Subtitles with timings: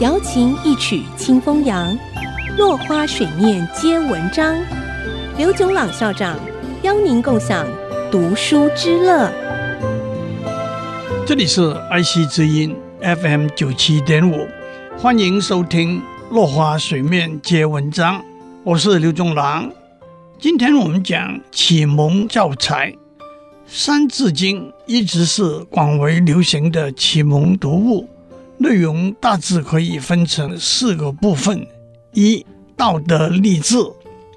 [0.00, 1.98] 瑶琴一曲清风扬，
[2.56, 4.56] 落花水面皆文章。
[5.36, 6.38] 刘炯朗校长
[6.82, 7.66] 邀您共享
[8.08, 9.28] 读书之乐。
[11.26, 14.46] 这里是爱惜之音 FM 九七点五，
[14.96, 15.98] 欢迎收听
[16.30, 18.20] 《落花水面皆文章》，
[18.62, 19.68] 我是刘炯朗。
[20.38, 22.92] 今天我们讲启蒙教材。
[23.66, 28.08] 《三字经》一直是广为流行的启蒙读物，
[28.60, 31.64] 内容大致可以分成四个部分：
[32.12, 32.44] 一、
[32.76, 33.94] 道德励志；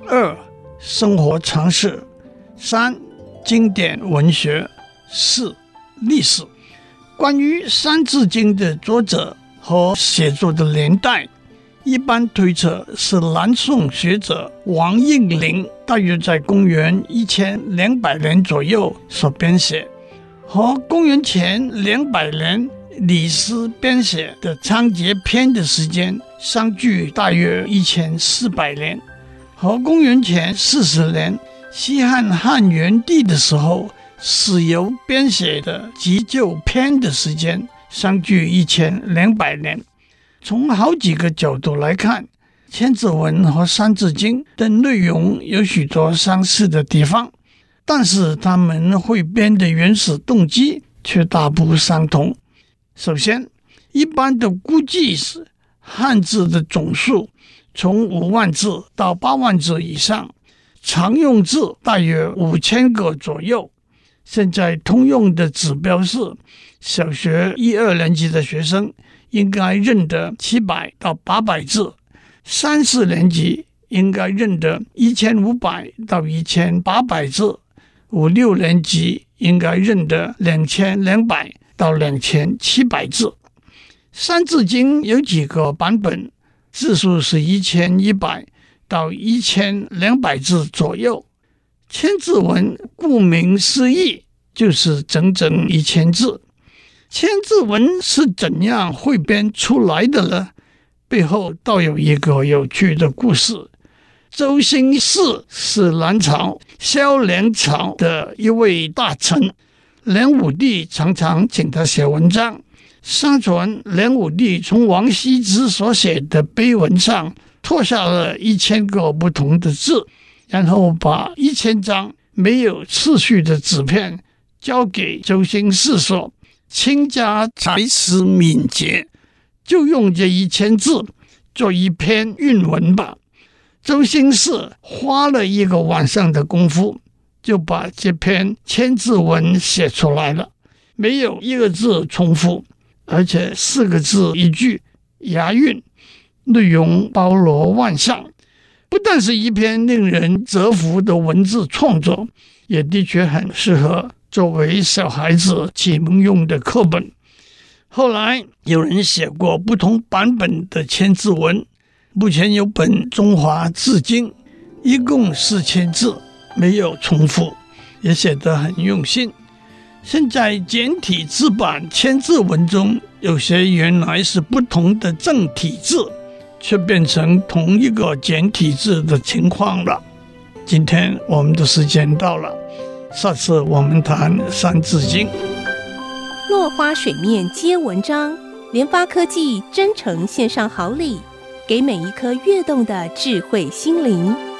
[0.07, 0.37] 二、
[0.79, 1.97] 生活常识；
[2.55, 2.95] 三、
[3.43, 4.63] 经典文学；
[5.11, 5.55] 四、
[6.01, 6.43] 历史。
[7.17, 11.27] 关于《三字经》的作者和写作的年代，
[11.83, 19.87] 一般推测是南宋学者王应麟，大约在公元一千两百年左右所编写，
[20.45, 22.69] 和公元前两百年
[23.01, 29.01] 李斯编写的《仓颉篇》的时间相距大约一千四百年，
[29.55, 31.39] 和公元前四十年
[31.71, 33.89] 西汉汉元帝的时候
[34.19, 39.81] 史游编写的《急救篇》的时间相距一千两百年。
[40.43, 42.23] 从好几个角度来看，
[42.69, 47.31] 《千字文》和《三字经》的内容有许多相似的地方，
[47.83, 52.35] 但是他们汇编的原始动机却大不相同。
[52.95, 53.49] 首先，
[53.91, 55.47] 一般的估计是
[55.79, 57.29] 汉字的总数
[57.73, 60.33] 从五万字到八万字以上，
[60.81, 63.71] 常用字大约五千个左右。
[64.23, 66.17] 现在通用的指标是
[66.79, 68.93] 小学一二年级的学生。
[69.31, 71.93] 应该认得七百到八百字，
[72.43, 77.57] 三四年级应该认得一千五百到一千八百字，
[78.09, 81.49] 五六年级应该认得两千两百
[81.81, 83.25] 到两千七百字。
[84.11, 86.31] 《三字经》有几个版本，
[86.71, 88.45] 字数是一千一百
[88.87, 91.25] 到一千两百字左右。
[91.91, 96.41] 《千字文》顾名思义，就是整整一千字。
[97.09, 100.49] 千字文是怎样汇编出来的呢？
[101.07, 103.55] 背后倒有一个有趣的故事。
[104.29, 109.51] 周兴嗣是南朝萧梁朝的一位大臣，
[110.03, 112.61] 梁武帝常常请他写文章。
[113.01, 120.05] 相传梁武帝从王羲之所写的碑文上拓下了一千个不同的字，
[120.47, 124.19] 然后把一千张没有次序的纸片
[124.59, 126.33] 交给周兴嗣说。
[126.73, 129.05] 卿家才思敏捷，
[129.65, 131.05] 就用这一千字
[131.53, 133.17] 做一篇韵文吧。
[133.83, 137.01] 周兴嗣花了一个晚上的功夫，
[137.41, 140.49] 就把这篇千字文写出来了，
[140.95, 142.63] 没有一个字重复，
[143.05, 144.81] 而且四个字一句，
[145.19, 145.81] 押韵，
[146.45, 148.25] 内容包罗万象，
[148.89, 152.27] 不但是一篇令人折服的文字创作，
[152.67, 154.09] 也的确很适合。
[154.29, 157.11] 作为小孩子启蒙用的课本，
[157.89, 161.65] 后来有人写过不同版本的千字文。
[162.13, 164.29] 目前有本《中华字经》，
[164.83, 166.21] 一共四千字，
[166.55, 167.53] 没有重复，
[168.01, 169.31] 也写得很用心。
[170.03, 176.11] 现在简体字版千字文中，有些原来是不同的正体字，
[176.59, 180.01] 却变成同一个简体字的情况了。
[180.65, 182.51] 今天我们的时间到了。
[183.13, 185.27] 下次我们谈《三字经》。
[186.49, 188.37] 落花水面皆文章，
[188.71, 191.19] 联发科技真诚献上好礼，
[191.67, 194.50] 给每一颗跃动的智慧心灵。